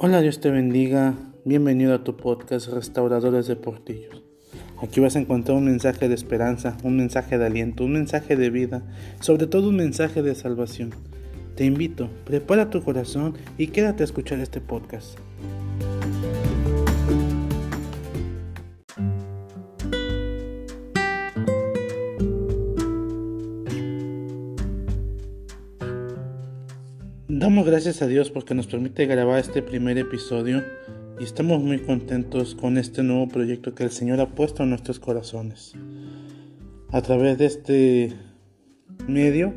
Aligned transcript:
Hola, 0.00 0.20
Dios 0.20 0.38
te 0.38 0.48
bendiga. 0.48 1.14
Bienvenido 1.44 1.92
a 1.92 2.04
tu 2.04 2.16
podcast 2.16 2.68
Restauradores 2.68 3.48
de 3.48 3.56
Portillos. 3.56 4.22
Aquí 4.80 5.00
vas 5.00 5.16
a 5.16 5.18
encontrar 5.18 5.56
un 5.56 5.64
mensaje 5.64 6.08
de 6.08 6.14
esperanza, 6.14 6.76
un 6.84 6.96
mensaje 6.96 7.36
de 7.36 7.44
aliento, 7.44 7.82
un 7.82 7.94
mensaje 7.94 8.36
de 8.36 8.48
vida, 8.48 8.84
sobre 9.18 9.48
todo 9.48 9.70
un 9.70 9.74
mensaje 9.74 10.22
de 10.22 10.36
salvación. 10.36 10.90
Te 11.56 11.64
invito, 11.64 12.08
prepara 12.24 12.70
tu 12.70 12.80
corazón 12.84 13.34
y 13.58 13.66
quédate 13.66 14.04
a 14.04 14.06
escuchar 14.06 14.38
este 14.38 14.60
podcast. 14.60 15.18
Gracias 27.64 28.02
a 28.02 28.06
Dios 28.06 28.30
porque 28.30 28.54
nos 28.54 28.68
permite 28.68 29.06
grabar 29.06 29.40
este 29.40 29.62
primer 29.62 29.98
episodio 29.98 30.62
y 31.18 31.24
estamos 31.24 31.60
muy 31.60 31.80
contentos 31.80 32.54
con 32.54 32.78
este 32.78 33.02
nuevo 33.02 33.26
proyecto 33.26 33.74
que 33.74 33.82
el 33.82 33.90
Señor 33.90 34.20
ha 34.20 34.28
puesto 34.28 34.62
en 34.62 34.70
nuestros 34.70 35.00
corazones. 35.00 35.74
A 36.90 37.02
través 37.02 37.36
de 37.36 37.46
este 37.46 38.12
medio, 39.08 39.54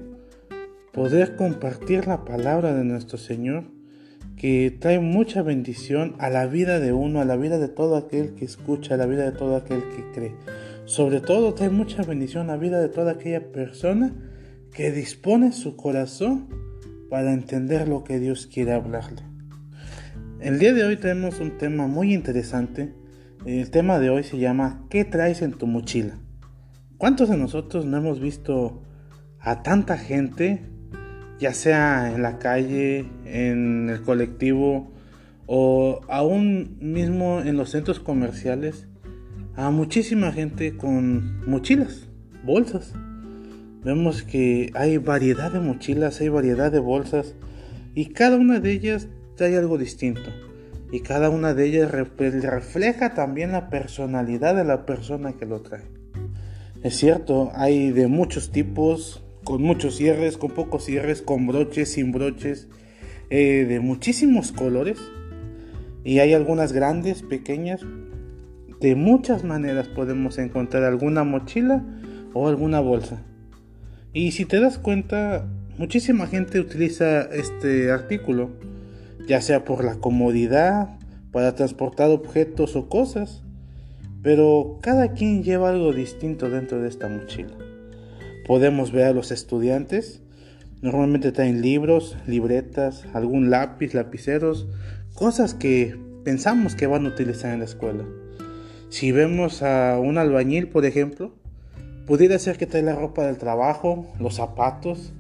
poder 0.91 1.35
compartir 1.35 2.07
la 2.07 2.25
palabra 2.25 2.73
de 2.73 2.83
nuestro 2.83 3.19
Señor 3.19 3.65
que 4.35 4.75
trae 4.79 4.99
mucha 4.99 5.43
bendición 5.43 6.15
a 6.17 6.31
la 6.31 6.47
vida 6.47 6.79
de 6.79 6.93
uno, 6.93 7.21
a 7.21 7.25
la 7.25 7.37
vida 7.37 7.59
de 7.59 7.67
todo 7.67 7.97
aquel 7.97 8.33
que 8.33 8.45
escucha, 8.45 8.95
a 8.95 8.97
la 8.97 9.05
vida 9.05 9.25
de 9.25 9.37
todo 9.37 9.55
aquel 9.55 9.83
que 9.89 10.11
cree. 10.11 10.35
Sobre 10.85 11.21
todo 11.21 11.53
trae 11.53 11.69
mucha 11.69 12.01
bendición 12.01 12.49
a 12.49 12.53
la 12.53 12.57
vida 12.57 12.81
de 12.81 12.89
toda 12.89 13.11
aquella 13.11 13.51
persona 13.51 14.15
que 14.73 14.91
dispone 14.91 15.51
su 15.51 15.75
corazón 15.75 16.70
para 17.11 17.33
entender 17.33 17.89
lo 17.89 18.05
que 18.05 18.21
Dios 18.21 18.47
quiere 18.47 18.71
hablarle. 18.71 19.21
El 20.39 20.59
día 20.59 20.73
de 20.73 20.85
hoy 20.85 20.95
tenemos 20.95 21.41
un 21.41 21.57
tema 21.57 21.85
muy 21.85 22.13
interesante. 22.13 22.93
El 23.45 23.69
tema 23.69 23.99
de 23.99 24.09
hoy 24.09 24.23
se 24.23 24.37
llama 24.37 24.85
¿Qué 24.89 25.03
traes 25.03 25.41
en 25.41 25.51
tu 25.51 25.67
mochila? 25.67 26.17
¿Cuántos 26.97 27.27
de 27.27 27.35
nosotros 27.35 27.85
no 27.85 27.97
hemos 27.97 28.21
visto 28.21 28.81
a 29.41 29.61
tanta 29.61 29.97
gente, 29.97 30.61
ya 31.37 31.53
sea 31.53 32.15
en 32.15 32.21
la 32.21 32.39
calle, 32.39 33.05
en 33.25 33.89
el 33.89 34.01
colectivo 34.03 34.93
o 35.47 35.99
aún 36.07 36.77
mismo 36.79 37.41
en 37.41 37.57
los 37.57 37.71
centros 37.71 37.99
comerciales, 37.99 38.87
a 39.57 39.69
muchísima 39.69 40.31
gente 40.31 40.77
con 40.77 41.45
mochilas, 41.45 42.07
bolsas? 42.45 42.93
Vemos 43.83 44.23
que 44.23 44.71
hay 44.73 44.97
variedad 44.97 45.51
de 45.51 45.59
mochilas, 45.59 46.21
hay 46.21 46.29
variedad 46.29 46.71
de 46.71 46.79
bolsas 46.79 47.35
y 47.95 48.07
cada 48.07 48.37
una 48.37 48.59
de 48.59 48.71
ellas 48.71 49.07
trae 49.35 49.57
algo 49.57 49.77
distinto. 49.77 50.29
Y 50.91 50.99
cada 50.99 51.29
una 51.29 51.53
de 51.53 51.65
ellas 51.65 51.91
refleja 51.91 53.13
también 53.13 53.53
la 53.53 53.69
personalidad 53.69 54.55
de 54.55 54.65
la 54.65 54.85
persona 54.85 55.33
que 55.33 55.45
lo 55.45 55.61
trae. 55.61 55.83
Es 56.83 56.97
cierto, 56.97 57.51
hay 57.55 57.91
de 57.91 58.07
muchos 58.07 58.51
tipos, 58.51 59.23
con 59.43 59.61
muchos 59.61 59.95
cierres, 59.95 60.37
con 60.37 60.51
pocos 60.51 60.83
cierres, 60.83 61.21
con 61.21 61.47
broches, 61.47 61.93
sin 61.93 62.11
broches, 62.11 62.67
eh, 63.29 63.65
de 63.67 63.79
muchísimos 63.79 64.51
colores. 64.51 64.99
Y 66.03 66.19
hay 66.19 66.33
algunas 66.33 66.73
grandes, 66.73 67.21
pequeñas. 67.21 67.81
De 68.81 68.95
muchas 68.95 69.43
maneras 69.43 69.87
podemos 69.87 70.37
encontrar 70.39 70.83
alguna 70.83 71.23
mochila 71.23 71.85
o 72.33 72.49
alguna 72.49 72.79
bolsa. 72.81 73.23
Y 74.13 74.31
si 74.31 74.45
te 74.45 74.59
das 74.59 74.77
cuenta, 74.77 75.47
muchísima 75.77 76.27
gente 76.27 76.59
utiliza 76.59 77.21
este 77.21 77.91
artículo, 77.91 78.49
ya 79.25 79.39
sea 79.39 79.63
por 79.63 79.85
la 79.85 79.95
comodidad, 79.95 80.99
para 81.31 81.55
transportar 81.55 82.09
objetos 82.09 82.75
o 82.75 82.89
cosas, 82.89 83.41
pero 84.21 84.79
cada 84.81 85.13
quien 85.13 85.43
lleva 85.43 85.69
algo 85.69 85.93
distinto 85.93 86.49
dentro 86.49 86.81
de 86.81 86.89
esta 86.89 87.07
mochila. 87.07 87.55
Podemos 88.45 88.91
ver 88.91 89.05
a 89.05 89.13
los 89.13 89.31
estudiantes, 89.31 90.21
normalmente 90.81 91.31
traen 91.31 91.61
libros, 91.61 92.17
libretas, 92.27 93.05
algún 93.13 93.49
lápiz, 93.49 93.93
lapiceros, 93.93 94.67
cosas 95.13 95.53
que 95.53 95.97
pensamos 96.25 96.75
que 96.75 96.87
van 96.87 97.05
a 97.05 97.09
utilizar 97.09 97.53
en 97.53 97.59
la 97.59 97.65
escuela. 97.65 98.03
Si 98.89 99.13
vemos 99.13 99.63
a 99.63 99.97
un 99.99 100.17
albañil, 100.17 100.67
por 100.67 100.85
ejemplo, 100.85 101.33
Pudiera 102.11 102.37
ser 102.39 102.57
que 102.57 102.65
trae 102.65 102.83
la 102.83 102.93
ropa 102.93 103.25
del 103.25 103.37
trabajo, 103.37 104.05
los 104.19 104.35
zapatos, 104.35 105.13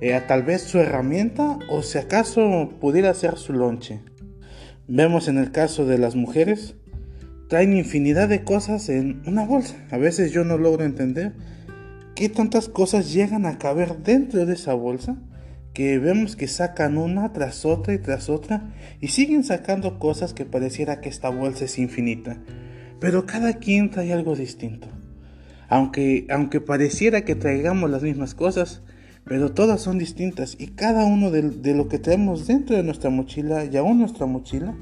eh, 0.00 0.18
tal 0.26 0.44
vez 0.44 0.62
su 0.62 0.78
herramienta 0.78 1.58
o 1.68 1.82
si 1.82 1.98
acaso 1.98 2.72
pudiera 2.80 3.12
ser 3.12 3.36
su 3.36 3.52
lonche. 3.52 4.00
Vemos 4.86 5.28
en 5.28 5.36
el 5.36 5.52
caso 5.52 5.84
de 5.84 5.98
las 5.98 6.16
mujeres, 6.16 6.74
traen 7.50 7.76
infinidad 7.76 8.30
de 8.30 8.44
cosas 8.44 8.88
en 8.88 9.20
una 9.26 9.44
bolsa. 9.44 9.76
A 9.90 9.98
veces 9.98 10.32
yo 10.32 10.42
no 10.42 10.56
logro 10.56 10.86
entender 10.86 11.34
qué 12.14 12.30
tantas 12.30 12.70
cosas 12.70 13.12
llegan 13.12 13.44
a 13.44 13.58
caber 13.58 13.98
dentro 13.98 14.46
de 14.46 14.54
esa 14.54 14.72
bolsa 14.72 15.18
que 15.74 15.98
vemos 15.98 16.34
que 16.34 16.48
sacan 16.48 16.96
una 16.96 17.30
tras 17.34 17.66
otra 17.66 17.92
y 17.92 17.98
tras 17.98 18.30
otra 18.30 18.72
y 19.02 19.08
siguen 19.08 19.44
sacando 19.44 19.98
cosas 19.98 20.32
que 20.32 20.46
pareciera 20.46 21.02
que 21.02 21.10
esta 21.10 21.28
bolsa 21.28 21.66
es 21.66 21.78
infinita. 21.78 22.38
Pero 23.00 23.26
cada 23.26 23.52
quien 23.58 23.90
trae 23.90 24.14
algo 24.14 24.34
distinto. 24.34 24.88
Aunque, 25.68 26.26
aunque 26.30 26.60
pareciera 26.60 27.24
que 27.24 27.34
traigamos 27.34 27.90
las 27.90 28.02
mismas 28.02 28.34
cosas, 28.34 28.82
pero 29.24 29.52
todas 29.52 29.82
son 29.82 29.98
distintas 29.98 30.56
y 30.58 30.68
cada 30.68 31.04
uno 31.04 31.30
de, 31.30 31.42
de, 31.50 31.74
lo 31.74 31.88
que 31.88 31.98
tenemos 31.98 32.46
dentro 32.46 32.74
de 32.74 32.82
nuestra 32.82 33.10
mochila 33.10 33.66
y 33.66 33.76
aún 33.76 33.98
nuestra 33.98 34.26
mochila 34.26 34.74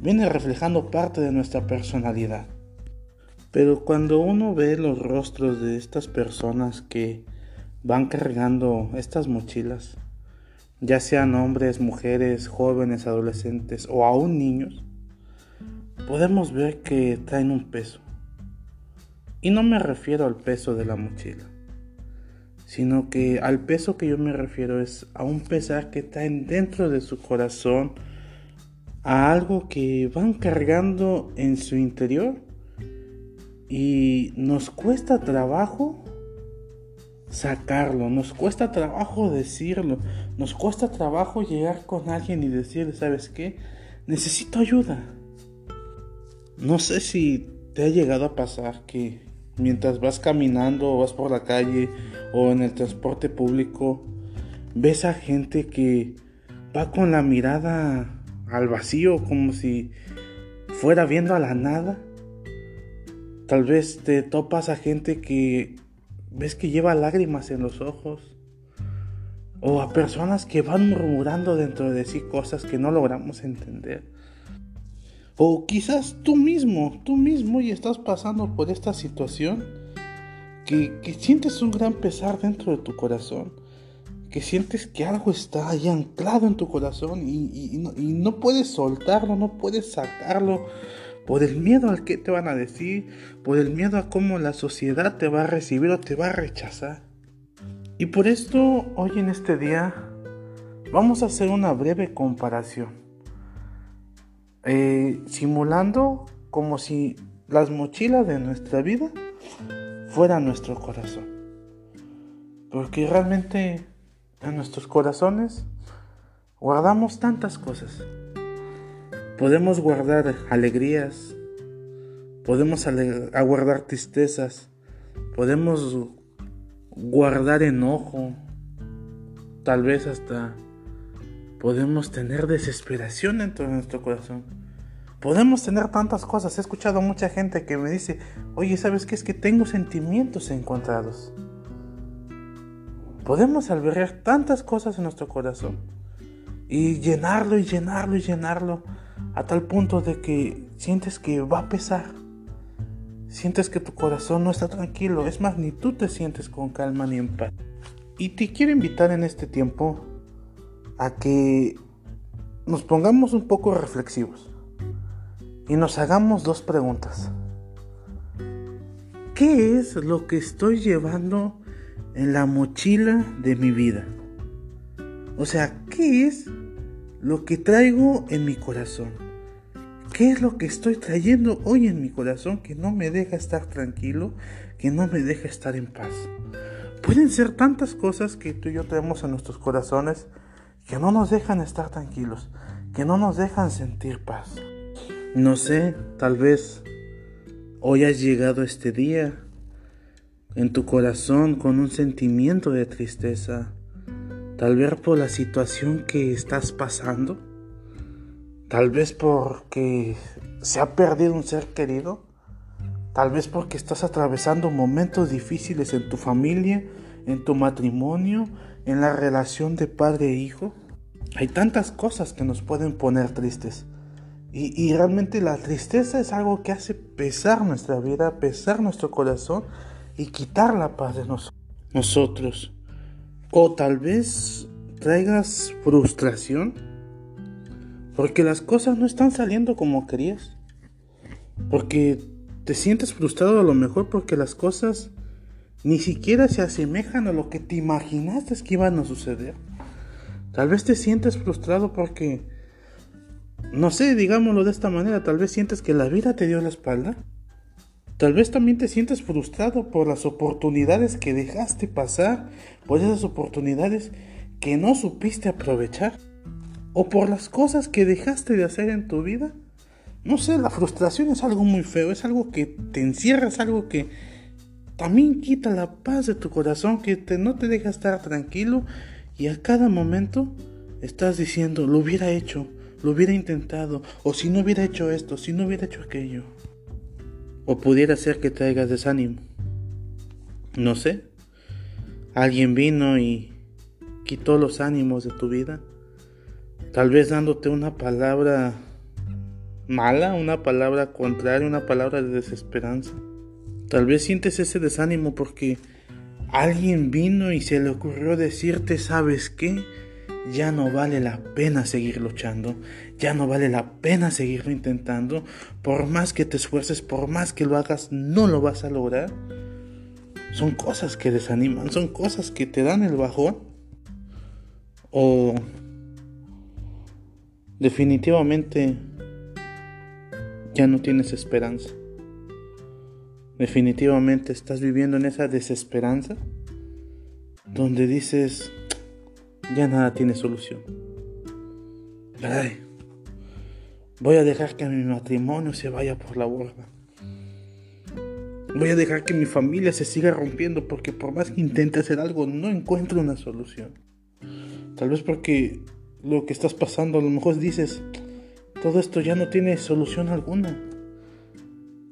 viene 0.00 0.28
reflejando 0.28 0.90
parte 0.90 1.22
de 1.22 1.32
nuestra 1.32 1.66
personalidad. 1.66 2.46
Pero 3.50 3.84
cuando 3.84 4.20
uno 4.20 4.54
ve 4.54 4.76
los 4.76 4.98
rostros 4.98 5.62
de 5.62 5.76
estas 5.76 6.08
personas 6.08 6.82
que 6.82 7.24
van 7.82 8.06
cargando 8.06 8.90
estas 8.94 9.28
mochilas, 9.28 9.96
ya 10.80 11.00
sean 11.00 11.34
hombres, 11.34 11.80
mujeres, 11.80 12.48
jóvenes, 12.48 13.06
adolescentes 13.06 13.88
o 13.90 14.04
aún 14.04 14.36
niños, 14.36 14.84
podemos 16.06 16.52
ver 16.52 16.82
que 16.82 17.18
traen 17.24 17.50
un 17.50 17.70
peso. 17.70 18.00
Y 19.46 19.50
no 19.50 19.62
me 19.62 19.78
refiero 19.78 20.26
al 20.26 20.34
peso 20.34 20.74
de 20.74 20.84
la 20.84 20.96
mochila, 20.96 21.44
sino 22.64 23.10
que 23.10 23.38
al 23.38 23.60
peso 23.60 23.96
que 23.96 24.08
yo 24.08 24.18
me 24.18 24.32
refiero 24.32 24.80
es 24.80 25.06
a 25.14 25.22
un 25.22 25.38
pesar 25.38 25.90
que 25.90 26.00
está 26.00 26.18
dentro 26.22 26.90
de 26.90 27.00
su 27.00 27.18
corazón, 27.18 27.92
a 29.04 29.30
algo 29.30 29.68
que 29.68 30.10
van 30.12 30.32
cargando 30.32 31.32
en 31.36 31.58
su 31.58 31.76
interior 31.76 32.34
y 33.68 34.32
nos 34.36 34.68
cuesta 34.70 35.20
trabajo 35.20 36.04
sacarlo, 37.28 38.10
nos 38.10 38.34
cuesta 38.34 38.72
trabajo 38.72 39.30
decirlo, 39.30 40.00
nos 40.36 40.54
cuesta 40.54 40.90
trabajo 40.90 41.42
llegar 41.42 41.86
con 41.86 42.10
alguien 42.10 42.42
y 42.42 42.48
decirle, 42.48 42.94
¿sabes 42.94 43.28
qué? 43.28 43.58
Necesito 44.08 44.58
ayuda. 44.58 45.04
No 46.58 46.80
sé 46.80 46.98
si 46.98 47.48
te 47.74 47.84
ha 47.84 47.88
llegado 47.90 48.24
a 48.24 48.34
pasar 48.34 48.82
que 48.86 49.25
mientras 49.58 50.00
vas 50.00 50.20
caminando 50.20 50.92
o 50.92 50.98
vas 50.98 51.12
por 51.12 51.30
la 51.30 51.44
calle 51.44 51.88
o 52.32 52.50
en 52.50 52.62
el 52.62 52.72
transporte 52.72 53.28
público, 53.28 54.04
ves 54.74 55.04
a 55.04 55.14
gente 55.14 55.66
que 55.66 56.14
va 56.76 56.90
con 56.90 57.10
la 57.10 57.22
mirada 57.22 58.22
al 58.50 58.68
vacío 58.68 59.24
como 59.24 59.52
si 59.52 59.90
fuera 60.80 61.06
viendo 61.06 61.34
a 61.34 61.38
la 61.38 61.54
nada. 61.54 61.98
Tal 63.46 63.64
vez 63.64 63.98
te 63.98 64.22
topas 64.22 64.68
a 64.68 64.76
gente 64.76 65.20
que 65.20 65.76
ves 66.30 66.54
que 66.54 66.70
lleva 66.70 66.94
lágrimas 66.94 67.50
en 67.50 67.62
los 67.62 67.80
ojos. 67.80 68.36
O 69.60 69.80
a 69.80 69.92
personas 69.92 70.44
que 70.44 70.60
van 70.60 70.90
murmurando 70.90 71.56
dentro 71.56 71.90
de 71.90 72.04
sí 72.04 72.20
cosas 72.20 72.64
que 72.64 72.78
no 72.78 72.90
logramos 72.90 73.42
entender. 73.42 74.15
O 75.38 75.66
quizás 75.66 76.16
tú 76.22 76.34
mismo, 76.34 77.02
tú 77.04 77.14
mismo 77.14 77.60
y 77.60 77.70
estás 77.70 77.98
pasando 77.98 78.56
por 78.56 78.70
esta 78.70 78.94
situación 78.94 79.64
que, 80.64 81.14
sientes 81.18 81.60
un 81.60 81.70
gran 81.70 81.92
pesar 81.92 82.38
dentro 82.40 82.72
de 82.72 82.82
tu 82.82 82.96
corazón, 82.96 83.52
que 84.30 84.40
sientes 84.40 84.86
que 84.86 85.04
algo 85.04 85.30
está 85.30 85.68
ahí 85.68 85.88
anclado 85.88 86.46
en 86.46 86.54
tu 86.54 86.68
corazón 86.68 87.28
y, 87.28 87.76
no, 87.76 88.40
puedes 88.40 88.68
soltarlo, 88.68 89.36
no 89.36 89.58
puedes 89.58 89.92
sacarlo 89.92 90.66
por 91.26 91.42
el 91.42 91.58
miedo 91.58 91.90
al 91.90 92.04
que 92.04 92.16
te 92.16 92.30
van 92.30 92.48
a 92.48 92.54
decir, 92.54 93.08
por 93.44 93.58
el 93.58 93.70
miedo 93.70 93.98
a 93.98 94.08
cómo 94.08 94.38
la 94.38 94.54
sociedad 94.54 95.18
te 95.18 95.28
va 95.28 95.42
a 95.42 95.46
recibir 95.46 95.90
o 95.90 96.00
te 96.00 96.14
va 96.14 96.28
a 96.28 96.32
rechazar. 96.32 97.02
Y 97.98 98.06
por 98.06 98.26
esto, 98.26 98.86
hoy 98.96 99.18
en 99.18 99.28
este 99.28 99.58
día, 99.58 99.94
vamos 100.90 101.22
a 101.22 101.26
hacer 101.26 101.50
una 101.50 101.72
breve 101.72 102.14
comparación 102.14 103.05
eh, 104.66 105.22
simulando 105.26 106.26
como 106.50 106.78
si 106.78 107.16
las 107.48 107.70
mochilas 107.70 108.26
de 108.26 108.40
nuestra 108.40 108.82
vida 108.82 109.12
fueran 110.08 110.44
nuestro 110.44 110.74
corazón. 110.74 111.24
Porque 112.70 113.06
realmente 113.06 113.86
en 114.40 114.56
nuestros 114.56 114.88
corazones 114.88 115.64
guardamos 116.60 117.20
tantas 117.20 117.58
cosas. 117.58 118.04
Podemos 119.38 119.78
guardar 119.80 120.34
alegrías, 120.50 121.36
podemos 122.44 122.86
guardar 122.86 123.82
tristezas, 123.82 124.68
podemos 125.36 125.96
guardar 126.90 127.62
enojo, 127.62 128.32
tal 129.62 129.82
vez 129.82 130.06
hasta 130.06 130.56
podemos 131.66 132.12
tener 132.12 132.46
desesperación 132.46 133.38
dentro 133.38 133.66
de 133.66 133.72
nuestro 133.72 134.00
corazón. 134.00 134.44
Podemos 135.18 135.64
tener 135.64 135.88
tantas 135.88 136.24
cosas. 136.24 136.56
He 136.56 136.60
escuchado 136.60 137.00
a 137.00 137.02
mucha 137.02 137.28
gente 137.28 137.66
que 137.66 137.76
me 137.76 137.90
dice, 137.90 138.20
oye, 138.54 138.76
¿sabes 138.76 139.04
qué? 139.04 139.16
Es 139.16 139.24
que 139.24 139.34
tengo 139.34 139.66
sentimientos 139.66 140.52
encontrados. 140.52 141.32
Podemos 143.24 143.72
albergar 143.72 144.20
tantas 144.22 144.62
cosas 144.62 144.98
en 144.98 145.02
nuestro 145.02 145.26
corazón 145.26 145.78
y 146.68 147.00
llenarlo 147.00 147.58
y 147.58 147.64
llenarlo 147.64 148.14
y 148.14 148.20
llenarlo 148.20 148.84
a 149.34 149.44
tal 149.46 149.62
punto 149.62 150.00
de 150.00 150.20
que 150.20 150.68
sientes 150.76 151.18
que 151.18 151.40
va 151.40 151.58
a 151.58 151.68
pesar. 151.68 152.12
Sientes 153.26 153.70
que 153.70 153.80
tu 153.80 153.92
corazón 153.92 154.44
no 154.44 154.52
está 154.52 154.68
tranquilo. 154.68 155.26
Es 155.26 155.40
más, 155.40 155.58
ni 155.58 155.72
tú 155.72 155.94
te 155.94 156.08
sientes 156.08 156.48
con 156.48 156.68
calma 156.68 157.08
ni 157.08 157.16
en 157.16 157.36
paz. 157.36 157.52
Y 158.18 158.36
te 158.36 158.52
quiero 158.52 158.70
invitar 158.70 159.10
en 159.10 159.24
este 159.24 159.48
tiempo 159.48 160.15
a 160.98 161.16
que 161.16 161.76
nos 162.66 162.82
pongamos 162.82 163.32
un 163.32 163.46
poco 163.46 163.74
reflexivos 163.74 164.50
y 165.68 165.76
nos 165.76 165.98
hagamos 165.98 166.42
dos 166.42 166.62
preguntas. 166.62 167.30
¿Qué 169.34 169.78
es 169.78 169.96
lo 169.96 170.26
que 170.26 170.38
estoy 170.38 170.80
llevando 170.80 171.60
en 172.14 172.32
la 172.32 172.46
mochila 172.46 173.24
de 173.42 173.56
mi 173.56 173.70
vida? 173.70 174.06
O 175.36 175.44
sea, 175.44 175.84
¿qué 175.90 176.26
es 176.26 176.46
lo 177.20 177.44
que 177.44 177.58
traigo 177.58 178.24
en 178.30 178.46
mi 178.46 178.56
corazón? 178.56 179.10
¿Qué 180.12 180.30
es 180.30 180.40
lo 180.40 180.56
que 180.56 180.64
estoy 180.64 180.96
trayendo 180.96 181.60
hoy 181.64 181.88
en 181.88 182.00
mi 182.00 182.08
corazón 182.08 182.58
que 182.58 182.74
no 182.74 182.90
me 182.90 183.10
deja 183.10 183.36
estar 183.36 183.66
tranquilo, 183.66 184.32
que 184.78 184.90
no 184.90 185.06
me 185.08 185.20
deja 185.20 185.46
estar 185.48 185.76
en 185.76 185.86
paz? 185.86 186.14
Pueden 187.02 187.28
ser 187.28 187.50
tantas 187.50 187.94
cosas 187.94 188.36
que 188.36 188.54
tú 188.54 188.70
y 188.70 188.72
yo 188.72 188.84
tenemos 188.84 189.22
en 189.22 189.32
nuestros 189.32 189.58
corazones 189.58 190.26
que 190.86 190.98
no 190.98 191.12
nos 191.12 191.30
dejan 191.30 191.60
estar 191.60 191.90
tranquilos, 191.90 192.48
que 192.94 193.04
no 193.04 193.18
nos 193.18 193.36
dejan 193.36 193.70
sentir 193.70 194.24
paz. 194.24 194.56
No 195.34 195.56
sé, 195.56 195.94
tal 196.18 196.36
vez 196.36 196.82
hoy 197.80 198.04
has 198.04 198.20
llegado 198.20 198.62
este 198.62 198.92
día 198.92 199.34
en 200.54 200.72
tu 200.72 200.86
corazón 200.86 201.56
con 201.56 201.78
un 201.78 201.90
sentimiento 201.90 202.70
de 202.70 202.86
tristeza, 202.86 203.72
Tal 204.56 204.74
vez 204.74 204.94
por 204.94 205.18
la 205.18 205.28
situación 205.28 206.04
que 206.08 206.32
estás 206.32 206.72
pasando. 206.72 207.36
Tal 208.68 208.88
vez 208.88 209.12
porque 209.12 210.16
se 210.62 210.80
ha 210.80 210.96
perdido 210.96 211.34
un 211.34 211.42
ser 211.42 211.66
querido. 211.66 212.24
Tal 213.12 213.30
vez 213.30 213.48
porque 213.48 213.76
estás 213.76 214.02
atravesando 214.02 214.70
momentos 214.70 215.28
difíciles 215.28 215.92
en 215.92 216.08
tu 216.08 216.16
familia, 216.16 216.82
en 217.26 217.44
tu 217.44 217.54
matrimonio, 217.54 218.48
en 218.86 219.00
la 219.00 219.12
relación 219.12 219.76
de 219.76 219.88
padre 219.88 220.30
e 220.30 220.36
hijo. 220.36 220.72
Hay 221.36 221.48
tantas 221.48 221.92
cosas 221.92 222.32
que 222.32 222.44
nos 222.44 222.62
pueden 222.62 222.94
poner 222.94 223.32
tristes. 223.32 223.84
Y, 224.52 224.72
y, 224.80 224.94
realmente 224.94 225.42
la 225.42 225.58
tristeza 225.58 226.18
es 226.18 226.32
algo 226.32 226.62
que 226.62 226.72
hace 226.72 226.94
pesar 226.94 227.62
nuestra 227.62 228.00
vida, 228.00 228.40
pesar 228.40 228.80
nuestro 228.80 229.10
corazón 229.10 229.64
y 230.16 230.26
quitar 230.26 230.74
la 230.74 230.96
paz 230.96 231.16
de 231.16 231.26
nosotros. 231.92 232.72
O 233.50 233.74
tal 233.74 233.98
vez 233.98 234.66
traigas 234.98 235.74
frustración 235.84 236.74
porque 238.16 238.42
las 238.42 238.62
cosas 238.62 238.96
no 238.96 239.04
están 239.04 239.30
saliendo 239.30 239.76
como 239.76 240.06
querías. 240.06 240.56
Porque 241.70 242.18
te 242.64 242.74
sientes 242.74 243.12
frustrado 243.12 243.60
a 243.60 243.62
lo 243.62 243.74
mejor 243.74 244.08
porque 244.08 244.36
las 244.36 244.54
cosas 244.54 245.10
ni 245.86 246.00
siquiera 246.00 246.48
se 246.48 246.62
asemejan 246.62 247.28
a 247.28 247.32
lo 247.32 247.48
que 247.48 247.60
te 247.60 247.76
imaginaste 247.76 248.56
que 248.64 248.74
iban 248.74 248.98
a 248.98 249.04
suceder. 249.04 249.54
Tal 250.50 250.68
vez 250.68 250.82
te 250.82 250.96
sientes 250.96 251.38
frustrado 251.38 251.92
porque, 251.92 252.42
no 253.72 253.92
sé, 253.92 254.16
digámoslo 254.16 254.64
de 254.64 254.72
esta 254.72 254.90
manera, 254.90 255.22
tal 255.22 255.38
vez 255.38 255.52
sientes 255.52 255.82
que 255.82 255.94
la 255.94 256.08
vida 256.08 256.34
te 256.34 256.48
dio 256.48 256.60
la 256.60 256.70
espalda. 256.70 257.16
Tal 258.16 258.32
vez 258.32 258.50
también 258.50 258.78
te 258.78 258.88
sientes 258.88 259.22
frustrado 259.22 259.92
por 259.92 260.08
las 260.08 260.26
oportunidades 260.26 261.16
que 261.18 261.34
dejaste 261.34 261.86
pasar, 261.86 262.48
por 262.84 262.98
esas 262.98 263.22
oportunidades 263.22 264.10
que 264.58 264.76
no 264.78 264.96
supiste 264.96 265.48
aprovechar, 265.48 266.18
o 266.94 267.08
por 267.08 267.30
las 267.30 267.48
cosas 267.48 267.86
que 267.86 268.04
dejaste 268.04 268.56
de 268.56 268.64
hacer 268.64 268.90
en 268.90 269.06
tu 269.06 269.22
vida. 269.22 269.52
No 270.24 270.36
sé, 270.36 270.58
la 270.58 270.70
frustración 270.70 271.28
es 271.28 271.44
algo 271.44 271.62
muy 271.62 271.84
feo, 271.84 272.10
es 272.10 272.24
algo 272.24 272.50
que 272.50 272.66
te 272.66 273.02
encierra, 273.02 273.46
es 273.46 273.60
algo 273.60 273.88
que 273.88 274.35
también 274.96 275.40
quita 275.40 275.70
la 275.70 275.92
paz 275.92 276.26
de 276.26 276.34
tu 276.34 276.50
corazón, 276.50 277.02
que 277.02 277.16
te, 277.16 277.38
no 277.38 277.56
te 277.56 277.68
deja 277.68 277.90
estar 277.90 278.22
tranquilo 278.22 278.84
y 279.36 279.48
a 279.48 279.60
cada 279.60 279.88
momento 279.88 280.48
estás 281.02 281.36
diciendo, 281.36 281.86
lo 281.86 281.98
hubiera 281.98 282.30
hecho, 282.30 282.66
lo 283.02 283.10
hubiera 283.10 283.32
intentado, 283.32 284.02
o 284.22 284.32
si 284.32 284.48
no 284.48 284.60
hubiera 284.60 284.84
hecho 284.84 285.10
esto, 285.10 285.36
si 285.36 285.52
no 285.52 285.66
hubiera 285.66 285.84
hecho 285.84 286.02
aquello. 286.02 286.44
O 287.66 287.78
pudiera 287.78 288.16
ser 288.16 288.40
que 288.40 288.50
traigas 288.50 288.88
desánimo. 288.88 289.36
No 290.76 290.94
sé. 290.94 291.24
Alguien 292.34 292.74
vino 292.74 293.18
y 293.18 293.52
quitó 294.24 294.56
los 294.56 294.80
ánimos 294.80 295.24
de 295.24 295.30
tu 295.30 295.48
vida. 295.48 295.80
Tal 296.92 297.10
vez 297.10 297.30
dándote 297.30 297.68
una 297.68 297.96
palabra 297.96 298.74
mala, 299.88 300.34
una 300.34 300.62
palabra 300.62 301.12
contraria, 301.12 301.66
una 301.66 301.86
palabra 301.86 302.22
de 302.22 302.28
desesperanza. 302.28 303.12
Tal 303.88 304.06
vez 304.06 304.24
sientes 304.24 304.58
ese 304.58 304.78
desánimo 304.78 305.34
porque 305.34 305.78
alguien 306.48 307.10
vino 307.10 307.52
y 307.52 307.60
se 307.60 307.80
le 307.80 307.90
ocurrió 307.90 308.36
decirte, 308.36 308.98
¿sabes 308.98 309.50
qué? 309.50 309.84
ya 310.52 310.72
no 310.72 310.90
vale 310.90 311.20
la 311.20 311.38
pena 311.54 311.86
seguir 311.86 312.20
luchando, 312.20 312.76
ya 313.18 313.34
no 313.34 313.46
vale 313.46 313.68
la 313.68 313.92
pena 314.00 314.30
seguirlo 314.30 314.70
intentando, 314.70 315.44
por 315.82 316.06
más 316.06 316.32
que 316.32 316.44
te 316.44 316.56
esfuerces, 316.56 317.02
por 317.02 317.28
más 317.28 317.52
que 317.52 317.66
lo 317.66 317.76
hagas, 317.76 318.08
no 318.12 318.46
lo 318.46 318.60
vas 318.60 318.84
a 318.84 318.90
lograr. 318.90 319.32
Son 320.52 320.72
cosas 320.72 321.16
que 321.16 321.30
desaniman, 321.30 321.90
son 321.90 322.08
cosas 322.08 322.50
que 322.50 322.66
te 322.66 322.82
dan 322.82 323.02
el 323.02 323.16
bajón. 323.16 323.58
O 325.10 325.54
definitivamente 327.78 328.96
ya 330.74 330.86
no 330.86 331.00
tienes 331.00 331.32
esperanza. 331.32 331.90
Definitivamente 333.58 334.52
estás 334.52 334.80
viviendo 334.80 335.16
en 335.16 335.24
esa 335.24 335.48
desesperanza 335.48 336.36
donde 337.66 338.06
dices, 338.06 338.72
ya 339.74 339.88
nada 339.88 340.12
tiene 340.14 340.34
solución. 340.34 340.80
voy 344.20 344.36
a 344.36 344.44
dejar 344.44 344.76
que 344.76 344.86
mi 344.86 345.04
matrimonio 345.04 345.72
se 345.72 345.88
vaya 345.88 346.18
por 346.18 346.36
la 346.36 346.44
borda. 346.44 346.86
Voy 348.74 348.90
a 348.90 348.96
dejar 348.96 349.24
que 349.24 349.32
mi 349.32 349.46
familia 349.46 349.92
se 349.92 350.04
siga 350.04 350.30
rompiendo 350.32 350.86
porque 350.86 351.12
por 351.12 351.32
más 351.32 351.50
que 351.50 351.60
intente 351.62 352.00
hacer 352.00 352.20
algo 352.20 352.46
no 352.46 352.68
encuentro 352.68 353.20
una 353.20 353.36
solución. 353.36 353.94
Tal 354.96 355.08
vez 355.08 355.22
porque 355.22 355.80
lo 356.22 356.44
que 356.44 356.52
estás 356.52 356.74
pasando 356.74 357.18
a 357.18 357.22
lo 357.22 357.30
mejor 357.30 357.58
dices, 357.58 358.02
todo 358.82 359.00
esto 359.00 359.22
ya 359.22 359.34
no 359.34 359.48
tiene 359.48 359.78
solución 359.78 360.28
alguna. 360.28 360.78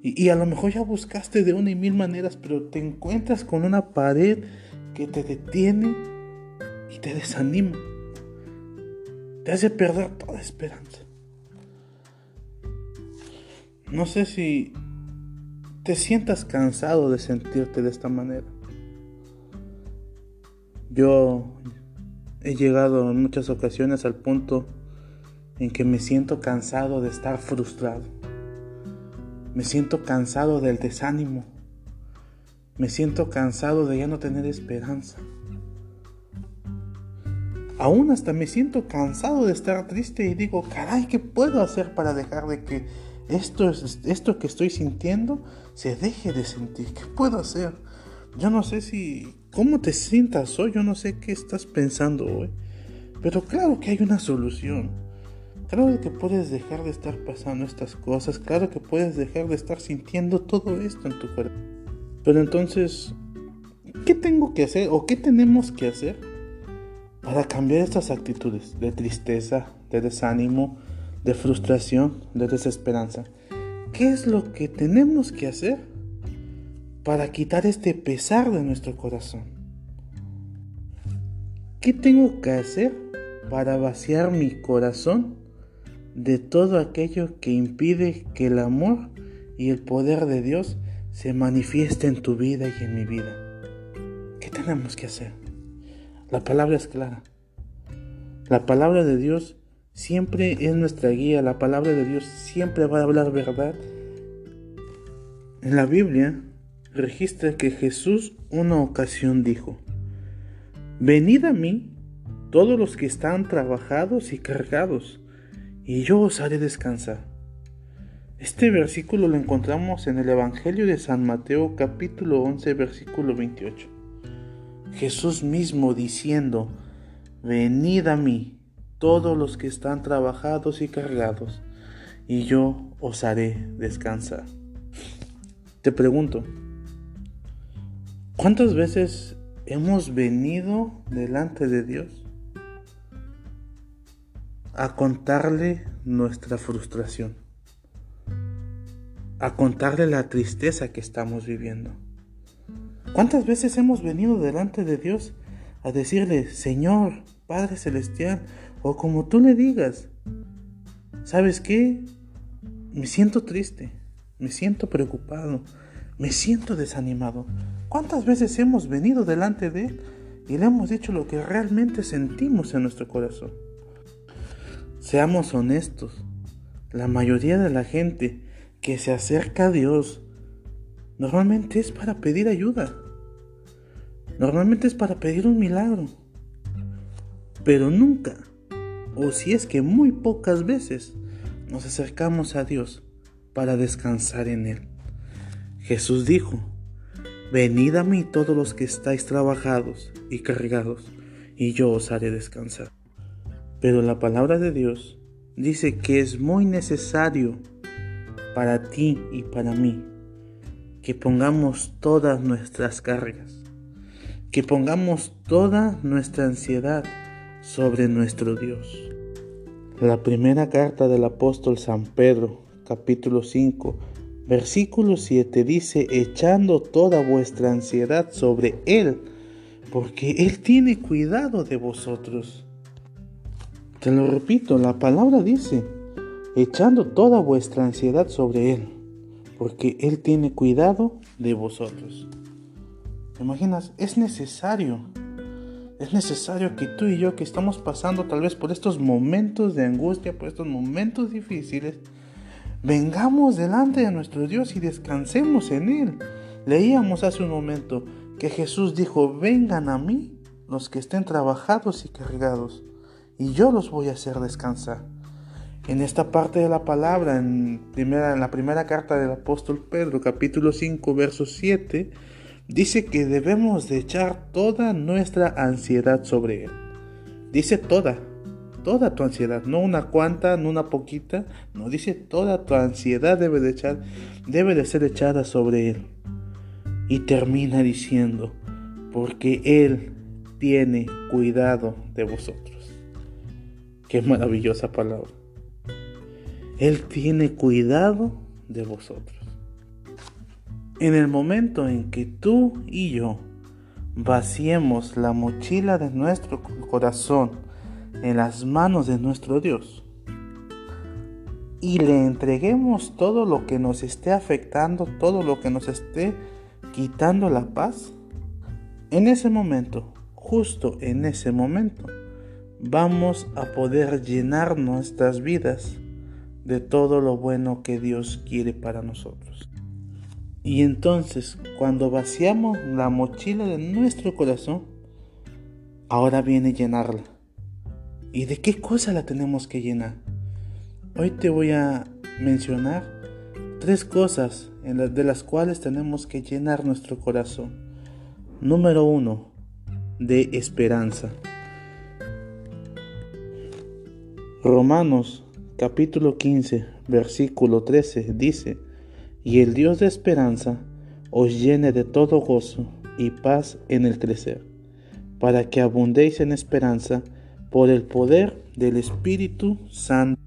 Y, 0.07 0.29
a 0.29 0.37
lo 0.37 0.45
mejor 0.45 0.71
ya 0.71 0.83
buscaste 0.83 1.45
de 1.45 1.55
una 1.55 1.71
y 1.71 1.75
mil 1.75 1.95
maneras, 1.95 2.37
pero 2.37 2.65
te 2.65 2.79
encuentras 2.79 3.43
con 3.43 3.65
una 3.65 3.95
pared 3.95 4.45
que 4.93 5.07
te 5.07 5.23
detiene 5.23 5.97
y 6.95 6.99
te 6.99 7.15
desanima. 7.15 7.79
Te 9.47 9.53
hace 9.53 9.71
perder 9.71 10.11
toda 10.19 10.39
esperanza. 10.39 10.99
No 13.91 14.05
sé 14.05 14.27
si 14.27 14.75
te 15.85 15.97
sientas 15.97 16.45
cansado 16.45 17.11
de 17.11 17.19
sentirte 17.19 17.81
de 17.81 17.89
esta 17.89 18.11
manera. 18.11 18.47
Yo 20.91 21.63
he 22.43 22.55
llegado 22.57 23.11
en 23.11 23.23
muchas 23.23 23.49
ocasiones 23.49 24.05
al 24.05 24.17
punto 24.17 24.67
en 25.59 25.71
que 25.71 25.87
me 25.87 25.99
siento 25.99 26.41
cansado 26.41 27.01
de 27.01 27.09
estar 27.09 27.39
frustrado. 27.39 28.14
Me 29.55 29.63
siento 29.63 30.03
cansado 30.03 30.61
del 30.61 30.79
desánimo. 30.79 31.45
Me 32.77 32.89
siento 32.89 33.31
cansado 33.31 33.87
de 33.87 33.99
ya 33.99 34.09
no 34.09 34.19
tener 34.19 34.47
esperanza. 34.47 35.19
Aún 37.79 38.11
hasta 38.11 38.33
me 38.33 38.49
siento 38.49 38.89
cansado 38.89 39.47
de 39.47 39.53
estar 39.53 39.87
triste 39.87 40.27
y 40.27 40.35
digo, 40.35 40.63
caray, 40.63 41.07
¿qué 41.07 41.21
puedo 41.21 41.61
hacer 41.63 41.95
para 41.95 42.15
dejar 42.15 42.49
de 42.49 42.65
que 42.65 42.87
esto, 43.29 43.71
esto 43.71 44.39
que 44.41 44.49
estoy 44.49 44.71
sintiendo 44.71 45.45
se 45.75 45.95
deje 45.95 46.33
de 46.33 46.45
sentir? 46.45 46.93
¿Qué 46.93 47.07
puedo 47.17 47.39
hacer? 47.39 47.75
Yo 48.37 48.51
no 48.51 48.65
sé 48.65 48.81
si, 48.81 49.37
cómo 49.53 49.81
te 49.81 49.93
sientas 49.93 50.59
hoy, 50.59 50.73
yo 50.73 50.83
no 50.83 50.97
sé 50.97 51.19
qué 51.21 51.31
estás 51.31 51.67
pensando 51.67 52.27
hoy, 52.27 52.51
pero 53.23 53.45
claro 53.45 53.79
que 53.79 53.93
hay 53.93 53.99
una 54.01 54.19
solución. 54.19 55.04
Claro 55.69 56.01
que 56.01 56.11
puedes 56.11 56.51
dejar 56.51 56.85
de 56.85 56.91
estar 56.91 57.17
pasando 57.19 57.65
estas 57.65 57.97
cosas, 57.97 58.39
claro 58.39 58.71
que 58.71 58.81
puedes 58.81 59.17
dejar 59.17 59.49
de 59.49 59.55
estar 59.55 59.81
sintiendo 59.81 60.41
todo 60.41 60.81
esto 60.81 61.09
en 61.09 61.19
tu 61.19 61.35
cuerpo. 61.35 61.57
Pero 62.23 62.41
entonces, 62.41 63.15
¿qué 64.05 64.15
tengo 64.15 64.55
que 64.55 64.65
hacer 64.65 64.89
o 64.91 65.07
qué 65.07 65.17
tenemos 65.17 65.73
que 65.73 65.89
hacer 65.89 66.21
para 67.23 67.45
cambiar 67.45 67.81
estas 67.81 68.11
actitudes 68.11 68.79
de 68.79 68.93
tristeza, 68.93 69.67
de 69.91 70.03
desánimo, 70.03 70.77
de 71.25 71.35
frustración, 71.35 72.25
de 72.35 72.47
desesperanza? 72.47 73.25
¿Qué 73.93 74.11
es 74.11 74.27
lo 74.27 74.53
que 74.53 74.69
tenemos 74.69 75.33
que 75.33 75.47
hacer 75.47 75.79
para 77.05 77.33
quitar 77.33 77.65
este 77.65 77.95
pesar 77.95 78.51
de 78.51 78.63
nuestro 78.63 78.97
corazón? 78.97 79.45
¿Qué 81.81 81.93
tengo 81.93 82.41
que 82.41 82.51
hacer 82.51 82.95
para 83.51 83.77
vaciar 83.77 84.31
mi 84.31 84.61
corazón 84.61 85.44
de 86.15 86.39
todo 86.39 86.79
aquello 86.79 87.41
que 87.41 87.51
impide 87.51 88.25
que 88.35 88.47
el 88.47 88.59
amor 88.59 89.11
y 89.59 89.71
el 89.71 89.81
poder 89.81 90.27
de 90.27 90.43
Dios 90.43 90.77
se 91.13 91.33
manifieste 91.33 92.07
en 92.07 92.23
tu 92.23 92.37
vida 92.37 92.69
y 92.69 92.85
en 92.85 92.95
mi 92.95 93.05
vida. 93.05 93.35
¿Qué 94.41 94.51
tenemos 94.51 94.97
que 94.97 95.07
hacer? 95.07 95.33
La 96.31 96.43
palabra 96.43 96.77
es 96.77 96.89
clara. 96.89 97.23
La 98.49 98.67
palabra 98.67 99.05
de 99.05 99.17
Dios 99.17 99.57
siempre 99.93 100.53
es 100.61 100.75
nuestra 100.75 101.11
guía. 101.11 101.43
La 101.43 101.59
palabra 101.59 101.93
de 101.93 102.05
Dios 102.05 102.25
siempre 102.25 102.87
va 102.87 103.01
a 103.01 103.05
hablar 103.05 103.33
verdad. 103.33 103.75
En 105.63 105.77
la 105.77 105.87
Biblia 105.87 106.43
registra 106.93 107.57
que 107.57 107.71
Jesús 107.71 108.35
una 108.51 108.77
ocasión 108.77 109.43
dijo, 109.43 109.79
Venid 111.01 111.45
a 111.45 111.53
mí 111.53 111.91
todos 112.51 112.79
los 112.79 112.97
que 112.97 113.07
están 113.07 113.49
trabajados 113.49 114.33
y 114.33 114.39
cargados, 114.39 115.21
y 115.87 116.03
yo 116.03 116.21
os 116.21 116.41
haré 116.41 116.59
descansar. 116.59 117.27
Este 118.39 118.71
versículo 118.71 119.29
lo 119.29 119.37
encontramos 119.37 120.07
en 120.07 120.19
el 120.19 120.29
Evangelio 120.29 120.87
de 120.87 120.99
San 120.99 121.25
Mateo 121.25 121.77
capítulo 121.77 122.43
11 122.43 122.75
versículo 122.75 123.35
28. 123.35 123.89
Jesús 124.95 125.43
mismo 125.43 125.93
diciendo, 125.93 126.69
Venid 127.43 128.07
a 128.09 128.17
mí 128.17 128.59
todos 128.99 129.37
los 129.37 129.59
que 129.59 129.67
están 129.67 130.03
trabajados 130.03 130.81
y 130.81 130.89
cargados, 130.89 131.63
y 132.27 132.45
yo 132.45 132.91
os 133.01 133.23
haré 133.23 133.69
descansar. 133.77 134.45
Te 135.83 135.93
pregunto, 135.93 136.45
¿cuántas 138.37 138.75
veces 138.75 139.37
hemos 139.67 140.15
venido 140.15 141.03
delante 141.11 141.69
de 141.69 141.83
Dios? 141.83 142.24
A 144.77 144.97
contarle 144.97 145.85
nuestra 146.05 146.59
frustración, 146.59 147.37
a 149.39 149.55
contarle 149.55 150.09
la 150.09 150.29
tristeza 150.29 150.93
que 150.93 151.01
estamos 151.01 151.47
viviendo. 151.47 151.93
¿Cuántas 153.13 153.47
veces 153.47 153.77
hemos 153.77 154.03
venido 154.03 154.39
delante 154.39 154.85
de 154.85 154.97
Dios 154.97 155.33
a 155.85 155.93
decirle, 155.93 156.51
Señor, 156.51 157.23
Padre 157.47 157.77
Celestial, 157.77 158.43
o 158.83 158.97
como 158.97 159.27
tú 159.27 159.39
le 159.39 159.55
digas, 159.55 160.09
¿sabes 161.23 161.61
qué? 161.61 162.05
Me 162.93 163.07
siento 163.07 163.45
triste, 163.45 163.93
me 164.41 164.49
siento 164.49 164.91
preocupado, 164.91 165.63
me 166.19 166.33
siento 166.33 166.75
desanimado. 166.75 167.47
¿Cuántas 167.89 168.25
veces 168.25 168.59
hemos 168.59 168.89
venido 168.89 169.25
delante 169.25 169.71
de 169.71 169.85
Él 169.87 170.01
y 170.49 170.59
le 170.59 170.67
hemos 170.67 170.91
dicho 170.91 171.13
lo 171.13 171.29
que 171.29 171.41
realmente 171.41 172.03
sentimos 172.03 172.75
en 172.75 172.83
nuestro 172.83 173.07
corazón? 173.07 173.64
Seamos 175.15 175.55
honestos, 175.55 176.25
la 176.91 177.07
mayoría 177.07 177.57
de 177.57 177.71
la 177.71 177.85
gente 177.85 178.41
que 178.81 178.99
se 178.99 179.13
acerca 179.13 179.67
a 179.67 179.71
Dios 179.71 180.25
normalmente 181.19 181.79
es 181.79 181.93
para 181.93 182.21
pedir 182.21 182.49
ayuda. 182.49 182.97
Normalmente 184.41 184.89
es 184.89 184.95
para 184.95 185.21
pedir 185.21 185.47
un 185.47 185.61
milagro. 185.61 186.09
Pero 187.63 187.91
nunca, 187.91 188.35
o 189.15 189.31
si 189.31 189.53
es 189.53 189.69
que 189.69 189.83
muy 189.83 190.11
pocas 190.11 190.67
veces, 190.67 191.15
nos 191.71 191.87
acercamos 191.87 192.57
a 192.57 192.65
Dios 192.65 193.05
para 193.53 193.77
descansar 193.77 194.49
en 194.49 194.67
Él. 194.67 194.89
Jesús 195.79 196.27
dijo, 196.27 196.59
Venid 197.53 197.95
a 197.95 198.03
mí 198.03 198.25
todos 198.25 198.57
los 198.57 198.75
que 198.75 198.83
estáis 198.83 199.27
trabajados 199.27 200.11
y 200.29 200.41
cargados, 200.41 201.09
y 201.55 201.73
yo 201.73 201.93
os 201.93 202.11
haré 202.11 202.33
descansar. 202.33 203.04
Pero 203.85 204.01
la 204.01 204.19
palabra 204.19 204.59
de 204.59 204.73
Dios 204.73 205.19
dice 205.59 205.99
que 205.99 206.21
es 206.21 206.41
muy 206.41 206.65
necesario 206.65 207.59
para 208.55 208.89
ti 208.89 209.19
y 209.31 209.43
para 209.43 209.75
mí 209.75 210.03
que 211.03 211.15
pongamos 211.15 211.93
todas 212.01 212.41
nuestras 212.41 213.03
cargas, 213.03 213.53
que 214.51 214.63
pongamos 214.63 215.35
toda 215.47 216.01
nuestra 216.03 216.47
ansiedad 216.47 217.05
sobre 217.61 218.09
nuestro 218.09 218.55
Dios. 218.55 219.13
La 220.01 220.23
primera 220.23 220.71
carta 220.71 221.07
del 221.07 221.23
apóstol 221.23 221.77
San 221.77 222.05
Pedro, 222.05 222.63
capítulo 222.89 223.43
5, 223.43 223.99
versículo 224.47 225.19
7 225.19 225.63
dice, 225.63 226.07
echando 226.11 226.81
toda 226.81 227.21
vuestra 227.21 227.71
ansiedad 227.71 228.31
sobre 228.31 228.77
Él, 228.87 229.19
porque 229.93 230.31
Él 230.39 230.61
tiene 230.61 231.01
cuidado 231.01 231.65
de 231.65 231.77
vosotros. 231.77 232.65
Te 234.05 234.13
lo 234.13 234.27
repito, 234.27 234.77
la 234.77 234.99
palabra 234.99 235.43
dice, 235.43 235.83
echando 236.57 237.07
toda 237.07 237.41
vuestra 237.41 237.87
ansiedad 237.87 238.29
sobre 238.29 238.75
Él, 238.75 238.89
porque 239.57 239.97
Él 239.99 240.19
tiene 240.19 240.53
cuidado 240.53 241.21
de 241.39 241.55
vosotros. 241.55 242.29
¿Te 243.35 243.43
imaginas? 243.43 243.95
Es 243.97 244.19
necesario, 244.19 244.99
es 245.99 246.13
necesario 246.13 246.77
que 246.77 246.85
tú 246.85 247.07
y 247.07 247.17
yo 247.17 247.35
que 247.35 247.45
estamos 247.45 247.79
pasando 247.79 248.25
tal 248.25 248.43
vez 248.43 248.55
por 248.55 248.73
estos 248.73 248.99
momentos 248.99 249.75
de 249.75 249.87
angustia, 249.87 250.37
por 250.37 250.49
estos 250.49 250.67
momentos 250.67 251.31
difíciles, 251.31 251.97
vengamos 252.83 253.57
delante 253.57 254.03
de 254.03 254.13
nuestro 254.13 254.47
Dios 254.47 254.77
y 254.77 254.81
descansemos 254.81 255.71
en 255.71 255.89
Él. 255.89 256.19
Leíamos 256.67 257.25
hace 257.25 257.43
un 257.43 257.49
momento 257.49 258.05
que 258.39 258.51
Jesús 258.51 258.95
dijo, 258.95 259.39
vengan 259.39 259.89
a 259.89 259.97
mí 259.97 260.37
los 260.69 260.91
que 260.91 260.99
estén 260.99 261.25
trabajados 261.25 262.05
y 262.05 262.11
cargados 262.11 262.83
y 263.39 263.53
yo 263.53 263.73
los 263.73 263.91
voy 263.91 264.09
a 264.09 264.13
hacer 264.13 264.39
descansar. 264.41 265.03
En 265.87 266.01
esta 266.01 266.31
parte 266.31 266.61
de 266.61 266.69
la 266.69 266.85
palabra, 266.85 267.37
en, 267.37 267.81
primera, 267.93 268.33
en 268.33 268.41
la 268.41 268.51
primera 268.51 268.87
carta 268.87 269.19
del 269.19 269.31
apóstol 269.31 269.87
Pedro, 269.91 270.21
capítulo 270.21 270.73
5, 270.73 271.15
verso 271.15 271.45
7, 271.45 272.11
dice 272.69 273.05
que 273.05 273.27
debemos 273.27 273.89
de 273.89 273.99
echar 273.99 274.51
toda 274.53 274.95
nuestra 274.95 275.49
ansiedad 275.57 276.25
sobre 276.25 276.65
Él. 276.65 276.71
Dice 277.53 277.77
toda, 277.77 278.19
toda 278.83 279.15
tu 279.15 279.25
ansiedad, 279.25 279.65
no 279.65 279.81
una 279.81 280.05
cuanta, 280.05 280.57
no 280.57 280.71
una 280.71 280.89
poquita, 280.89 281.45
no, 281.75 281.91
dice 281.91 282.15
toda 282.15 282.65
tu 282.65 282.75
ansiedad 282.75 283.37
debe 283.37 283.61
de 283.61 283.71
echar, 283.71 284.01
debe 284.47 284.75
de 284.75 284.87
ser 284.87 285.05
echada 285.05 285.45
sobre 285.45 285.91
Él. 285.91 286.07
Y 287.09 287.21
termina 287.21 287.83
diciendo, 287.83 288.55
porque 289.13 289.61
Él 289.65 290.15
tiene 290.59 291.07
cuidado 291.31 291.95
de 292.15 292.25
vosotros. 292.25 292.74
Qué 294.15 294.23
maravillosa 294.23 294.93
palabra. 294.93 295.33
Él 296.79 297.03
tiene 297.03 297.55
cuidado 297.55 298.31
de 298.69 298.85
vosotros. 298.85 299.37
En 301.01 301.15
el 301.15 301.27
momento 301.27 301.89
en 301.89 302.13
que 302.13 302.25
tú 302.25 302.85
y 302.87 303.11
yo 303.11 303.41
vaciemos 304.15 305.17
la 305.17 305.33
mochila 305.33 305.99
de 305.99 306.11
nuestro 306.11 306.63
corazón 306.63 307.59
en 308.23 308.37
las 308.37 308.65
manos 308.65 309.09
de 309.09 309.19
nuestro 309.19 309.61
Dios 309.61 310.05
y 311.81 311.99
le 311.99 312.25
entreguemos 312.25 313.17
todo 313.17 313.45
lo 313.45 313.67
que 313.67 313.81
nos 313.81 314.05
esté 314.05 314.31
afectando, 314.31 315.09
todo 315.19 315.43
lo 315.43 315.59
que 315.59 315.71
nos 315.71 315.89
esté 315.89 316.35
quitando 316.93 317.51
la 317.51 317.67
paz, 317.67 318.15
en 319.11 319.27
ese 319.27 319.51
momento, 319.51 320.15
justo 320.37 320.99
en 321.01 321.25
ese 321.25 321.51
momento, 321.51 322.07
vamos 322.89 323.47
a 323.55 323.73
poder 323.73 324.23
llenar 324.23 324.79
nuestras 324.79 325.41
vidas 325.41 325.97
de 326.65 326.81
todo 326.81 327.21
lo 327.21 327.37
bueno 327.37 327.83
que 327.83 327.99
Dios 327.99 328.43
quiere 328.47 328.73
para 328.73 329.03
nosotros. 329.03 329.69
Y 330.63 330.83
entonces, 330.83 331.59
cuando 331.79 332.11
vaciamos 332.11 332.79
la 332.79 333.09
mochila 333.11 333.67
de 333.67 333.79
nuestro 333.79 334.35
corazón, 334.35 334.83
ahora 336.09 336.43
viene 336.43 336.73
llenarla. 336.73 337.23
¿Y 338.33 338.47
de 338.47 338.59
qué 338.59 338.81
cosa 338.81 339.13
la 339.13 339.25
tenemos 339.25 339.67
que 339.67 339.81
llenar? 339.81 340.17
Hoy 341.17 341.31
te 341.31 341.49
voy 341.49 341.71
a 341.71 342.05
mencionar 342.41 343.05
tres 343.81 344.05
cosas 344.05 344.71
de 344.83 345.25
las 345.25 345.43
cuales 345.43 345.81
tenemos 345.81 346.27
que 346.27 346.43
llenar 346.43 346.85
nuestro 346.85 347.19
corazón. 347.19 347.73
Número 348.61 349.05
uno, 349.05 349.53
de 350.19 350.51
esperanza. 350.53 351.31
Romanos 354.65 355.45
capítulo 355.77 356.39
15, 356.39 356.87
versículo 357.07 357.83
13 357.83 358.33
dice, 358.33 358.79
y 359.43 359.61
el 359.61 359.75
Dios 359.75 359.99
de 359.99 360.07
esperanza 360.07 360.81
os 361.31 361.61
llene 361.61 361.93
de 361.93 362.05
todo 362.05 362.41
gozo 362.41 362.91
y 363.19 363.29
paz 363.29 363.77
en 363.91 364.07
el 364.07 364.19
crecer, 364.19 364.65
para 365.39 365.69
que 365.69 365.83
abundéis 365.83 366.41
en 366.41 366.51
esperanza 366.51 367.23
por 367.71 367.91
el 367.91 368.05
poder 368.05 368.65
del 368.75 368.97
Espíritu 368.97 369.81
Santo. 369.91 370.41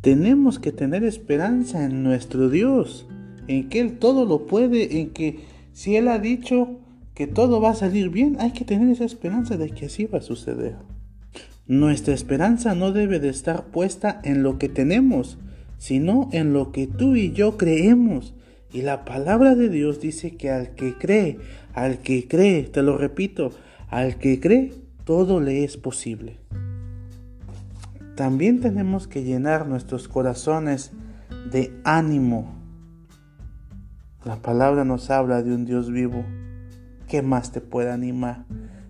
Tenemos 0.00 0.58
que 0.58 0.72
tener 0.72 1.04
esperanza 1.04 1.84
en 1.84 2.02
nuestro 2.02 2.48
Dios, 2.48 3.06
en 3.46 3.68
que 3.68 3.80
Él 3.80 3.98
todo 3.98 4.24
lo 4.24 4.46
puede, 4.46 5.00
en 5.00 5.10
que 5.10 5.40
si 5.74 5.96
Él 5.96 6.08
ha 6.08 6.18
dicho 6.18 6.78
que 7.12 7.26
todo 7.26 7.60
va 7.60 7.72
a 7.72 7.74
salir 7.74 8.08
bien, 8.08 8.38
hay 8.40 8.52
que 8.52 8.64
tener 8.64 8.88
esa 8.88 9.04
esperanza 9.04 9.58
de 9.58 9.68
que 9.68 9.84
así 9.84 10.06
va 10.06 10.16
a 10.16 10.22
suceder. 10.22 10.76
Nuestra 11.68 12.14
esperanza 12.14 12.74
no 12.74 12.92
debe 12.92 13.20
de 13.20 13.28
estar 13.28 13.66
puesta 13.66 14.20
en 14.24 14.42
lo 14.42 14.58
que 14.58 14.70
tenemos, 14.70 15.36
sino 15.76 16.30
en 16.32 16.54
lo 16.54 16.72
que 16.72 16.86
tú 16.86 17.14
y 17.14 17.32
yo 17.32 17.58
creemos. 17.58 18.34
Y 18.72 18.80
la 18.80 19.04
palabra 19.04 19.54
de 19.54 19.68
Dios 19.68 20.00
dice 20.00 20.34
que 20.34 20.50
al 20.50 20.74
que 20.74 20.94
cree, 20.94 21.38
al 21.74 21.98
que 21.98 22.26
cree, 22.26 22.62
te 22.62 22.82
lo 22.82 22.96
repito, 22.96 23.52
al 23.90 24.16
que 24.16 24.40
cree, 24.40 24.72
todo 25.04 25.40
le 25.40 25.62
es 25.62 25.76
posible. 25.76 26.38
También 28.16 28.60
tenemos 28.60 29.06
que 29.06 29.22
llenar 29.22 29.66
nuestros 29.66 30.08
corazones 30.08 30.92
de 31.52 31.78
ánimo. 31.84 32.54
La 34.24 34.36
palabra 34.36 34.86
nos 34.86 35.10
habla 35.10 35.42
de 35.42 35.54
un 35.54 35.66
Dios 35.66 35.90
vivo. 35.90 36.24
¿Qué 37.08 37.20
más 37.20 37.52
te 37.52 37.60
puede 37.60 37.90
animar? 37.90 38.46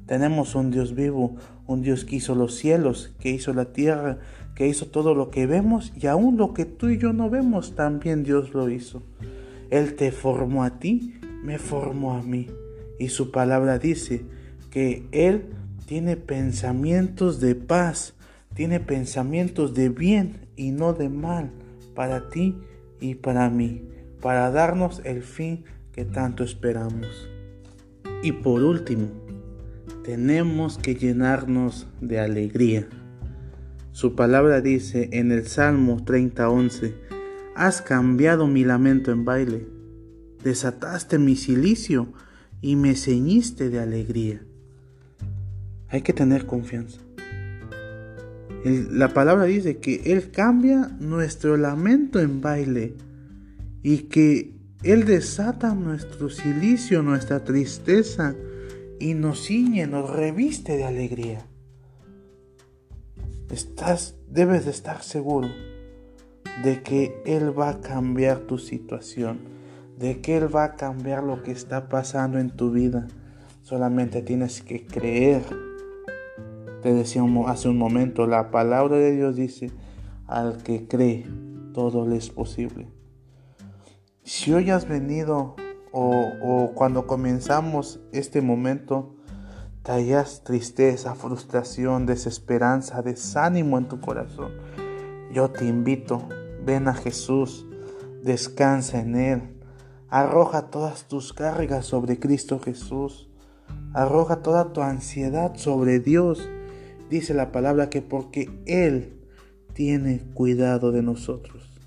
Tenemos 0.06 0.54
un 0.54 0.70
Dios 0.70 0.94
vivo, 0.94 1.36
un 1.68 1.82
Dios 1.82 2.04
que 2.04 2.16
hizo 2.16 2.34
los 2.34 2.56
cielos, 2.56 3.14
que 3.20 3.30
hizo 3.30 3.52
la 3.52 3.66
tierra, 3.66 4.18
que 4.56 4.66
hizo 4.66 4.86
todo 4.86 5.14
lo 5.14 5.30
que 5.30 5.46
vemos 5.46 5.92
y 5.94 6.08
aún 6.08 6.36
lo 6.36 6.54
que 6.54 6.64
tú 6.64 6.88
y 6.88 6.98
yo 6.98 7.12
no 7.12 7.30
vemos, 7.30 7.76
también 7.76 8.24
Dios 8.24 8.54
lo 8.54 8.68
hizo. 8.70 9.02
Él 9.70 9.94
te 9.94 10.10
formó 10.10 10.64
a 10.64 10.80
ti, 10.80 11.20
me 11.44 11.58
formó 11.58 12.14
a 12.14 12.22
mí. 12.22 12.48
Y 12.98 13.10
su 13.10 13.30
palabra 13.30 13.78
dice 13.78 14.24
que 14.70 15.06
Él 15.12 15.50
tiene 15.86 16.16
pensamientos 16.16 17.38
de 17.38 17.54
paz, 17.54 18.14
tiene 18.54 18.80
pensamientos 18.80 19.74
de 19.74 19.90
bien 19.90 20.48
y 20.56 20.72
no 20.72 20.94
de 20.94 21.10
mal 21.10 21.52
para 21.94 22.30
ti 22.30 22.56
y 22.98 23.14
para 23.14 23.50
mí, 23.50 23.82
para 24.22 24.50
darnos 24.50 25.02
el 25.04 25.22
fin 25.22 25.64
que 25.92 26.06
tanto 26.06 26.44
esperamos. 26.44 27.28
Y 28.22 28.32
por 28.32 28.62
último, 28.62 29.08
tenemos 30.08 30.78
que 30.78 30.94
llenarnos 30.94 31.86
de 32.00 32.18
alegría. 32.18 32.88
Su 33.92 34.14
palabra 34.14 34.62
dice 34.62 35.10
en 35.12 35.32
el 35.32 35.46
Salmo 35.46 36.02
30:11, 36.02 36.94
Has 37.54 37.82
cambiado 37.82 38.46
mi 38.46 38.64
lamento 38.64 39.12
en 39.12 39.26
baile, 39.26 39.68
desataste 40.42 41.18
mi 41.18 41.36
silicio 41.36 42.10
y 42.62 42.76
me 42.76 42.94
ceñiste 42.94 43.68
de 43.68 43.80
alegría. 43.80 44.40
Hay 45.90 46.00
que 46.00 46.14
tener 46.14 46.46
confianza. 46.46 47.00
la 48.64 49.12
palabra 49.12 49.44
dice 49.44 49.76
que 49.76 50.00
Él 50.06 50.30
cambia 50.30 50.88
nuestro 51.00 51.58
lamento 51.58 52.18
en 52.18 52.40
baile 52.40 52.94
y 53.82 53.98
que 54.04 54.54
Él 54.84 55.04
desata 55.04 55.74
nuestro 55.74 56.30
silicio, 56.30 57.02
nuestra 57.02 57.44
tristeza 57.44 58.34
y 59.00 59.14
nos 59.14 59.46
ciñe, 59.46 59.86
nos 59.86 60.10
reviste 60.10 60.76
de 60.76 60.84
alegría. 60.84 61.46
Estás, 63.50 64.16
debes 64.28 64.64
de 64.64 64.70
estar 64.70 65.02
seguro 65.02 65.48
de 66.62 66.82
que 66.82 67.22
Él 67.24 67.58
va 67.58 67.70
a 67.70 67.80
cambiar 67.80 68.40
tu 68.40 68.58
situación, 68.58 69.40
de 69.98 70.20
que 70.20 70.36
Él 70.36 70.54
va 70.54 70.64
a 70.64 70.76
cambiar 70.76 71.22
lo 71.22 71.42
que 71.42 71.52
está 71.52 71.88
pasando 71.88 72.38
en 72.38 72.50
tu 72.50 72.70
vida. 72.70 73.06
Solamente 73.62 74.22
tienes 74.22 74.62
que 74.62 74.86
creer. 74.86 75.42
Te 76.82 76.92
decía 76.92 77.22
hace 77.46 77.68
un 77.68 77.78
momento, 77.78 78.26
la 78.26 78.50
palabra 78.50 78.96
de 78.96 79.14
Dios 79.14 79.36
dice, 79.36 79.70
al 80.26 80.62
que 80.62 80.86
cree, 80.86 81.26
todo 81.72 82.06
le 82.06 82.16
es 82.16 82.30
posible. 82.30 82.88
Si 84.22 84.52
hoy 84.52 84.70
has 84.70 84.88
venido 84.88 85.56
o, 85.92 86.72
cuando 86.74 87.06
comenzamos 87.06 88.00
este 88.12 88.40
momento, 88.40 89.16
tallas 89.82 90.42
tristeza, 90.44 91.14
frustración, 91.14 92.06
desesperanza, 92.06 93.02
desánimo 93.02 93.78
en 93.78 93.88
tu 93.88 94.00
corazón, 94.00 94.52
yo 95.32 95.50
te 95.50 95.66
invito, 95.66 96.28
ven 96.64 96.88
a 96.88 96.94
Jesús, 96.94 97.66
descansa 98.22 99.00
en 99.00 99.16
Él, 99.16 99.60
arroja 100.08 100.70
todas 100.70 101.04
tus 101.08 101.32
cargas 101.32 101.86
sobre 101.86 102.18
Cristo 102.18 102.58
Jesús, 102.58 103.28
arroja 103.94 104.42
toda 104.42 104.72
tu 104.72 104.82
ansiedad 104.82 105.54
sobre 105.56 106.00
Dios. 106.00 106.48
Dice 107.10 107.32
la 107.34 107.52
palabra 107.52 107.88
que 107.88 108.02
porque 108.02 108.50
Él 108.66 109.18
tiene 109.72 110.20
cuidado 110.34 110.92
de 110.92 111.02
nosotros. 111.02 111.80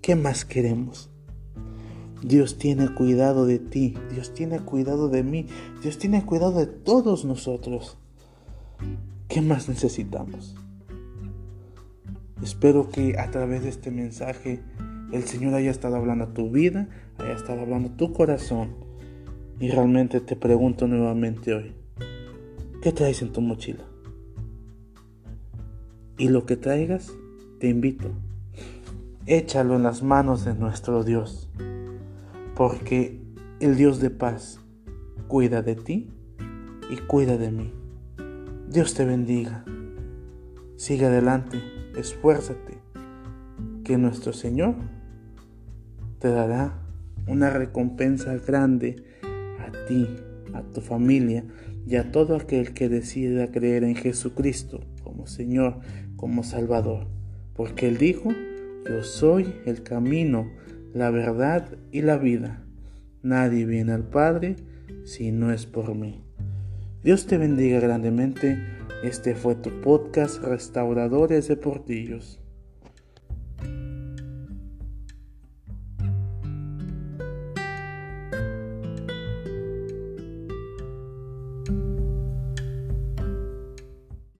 ¿Qué 0.00 0.16
más 0.16 0.44
queremos? 0.44 1.10
Dios 2.22 2.56
tiene 2.58 2.88
cuidado 2.88 3.46
de 3.46 3.58
ti, 3.58 3.94
Dios 4.10 4.32
tiene 4.32 4.60
cuidado 4.60 5.08
de 5.08 5.22
mí, 5.22 5.46
Dios 5.82 5.98
tiene 5.98 6.24
cuidado 6.24 6.58
de 6.58 6.66
todos 6.66 7.24
nosotros. 7.24 7.98
¿Qué 9.28 9.42
más 9.42 9.68
necesitamos? 9.68 10.56
Espero 12.42 12.88
que 12.88 13.18
a 13.18 13.30
través 13.30 13.62
de 13.62 13.68
este 13.68 13.90
mensaje 13.90 14.62
el 15.12 15.24
Señor 15.24 15.54
haya 15.54 15.70
estado 15.70 15.96
hablando 15.96 16.24
a 16.24 16.34
tu 16.34 16.50
vida, 16.50 16.88
haya 17.18 17.34
estado 17.34 17.60
hablando 17.60 17.90
a 17.90 17.96
tu 17.96 18.12
corazón. 18.12 18.74
Y 19.60 19.70
realmente 19.70 20.20
te 20.20 20.36
pregunto 20.36 20.86
nuevamente 20.86 21.54
hoy, 21.54 21.72
¿qué 22.82 22.92
traes 22.92 23.22
en 23.22 23.32
tu 23.32 23.40
mochila? 23.40 23.84
Y 26.18 26.28
lo 26.28 26.44
que 26.44 26.56
traigas, 26.56 27.12
te 27.58 27.68
invito, 27.68 28.10
échalo 29.26 29.76
en 29.76 29.82
las 29.82 30.02
manos 30.02 30.44
de 30.44 30.54
nuestro 30.54 31.04
Dios 31.04 31.50
porque 32.56 33.20
el 33.60 33.76
Dios 33.76 34.00
de 34.00 34.08
paz 34.08 34.60
cuida 35.28 35.60
de 35.60 35.76
ti 35.76 36.10
y 36.90 36.96
cuida 37.06 37.36
de 37.36 37.52
mí. 37.52 37.74
Dios 38.70 38.94
te 38.94 39.04
bendiga. 39.04 39.64
Sigue 40.76 41.04
adelante, 41.04 41.58
esfuérzate, 41.98 42.78
que 43.84 43.98
nuestro 43.98 44.32
Señor 44.32 44.74
te 46.18 46.28
dará 46.30 46.82
una 47.28 47.50
recompensa 47.50 48.34
grande 48.38 49.04
a 49.60 49.70
ti, 49.86 50.08
a 50.54 50.62
tu 50.62 50.80
familia 50.80 51.44
y 51.86 51.96
a 51.96 52.10
todo 52.10 52.36
aquel 52.36 52.72
que 52.72 52.88
decida 52.88 53.50
creer 53.50 53.84
en 53.84 53.96
Jesucristo 53.96 54.80
como 55.04 55.26
Señor, 55.26 55.80
como 56.16 56.42
Salvador. 56.42 57.06
Porque 57.54 57.86
Él 57.86 57.98
dijo, 57.98 58.30
yo 58.88 59.04
soy 59.04 59.54
el 59.66 59.82
camino, 59.82 60.50
la 60.96 61.10
verdad 61.10 61.68
y 61.92 62.00
la 62.00 62.16
vida. 62.16 62.64
Nadie 63.22 63.66
viene 63.66 63.92
al 63.92 64.04
Padre 64.04 64.56
si 65.04 65.30
no 65.30 65.52
es 65.52 65.66
por 65.66 65.94
mí. 65.94 66.24
Dios 67.04 67.26
te 67.26 67.36
bendiga 67.36 67.80
grandemente. 67.80 68.58
Este 69.04 69.34
fue 69.34 69.56
tu 69.56 69.82
podcast 69.82 70.42
Restauradores 70.42 71.48
de 71.48 71.56
Portillos. 71.58 72.40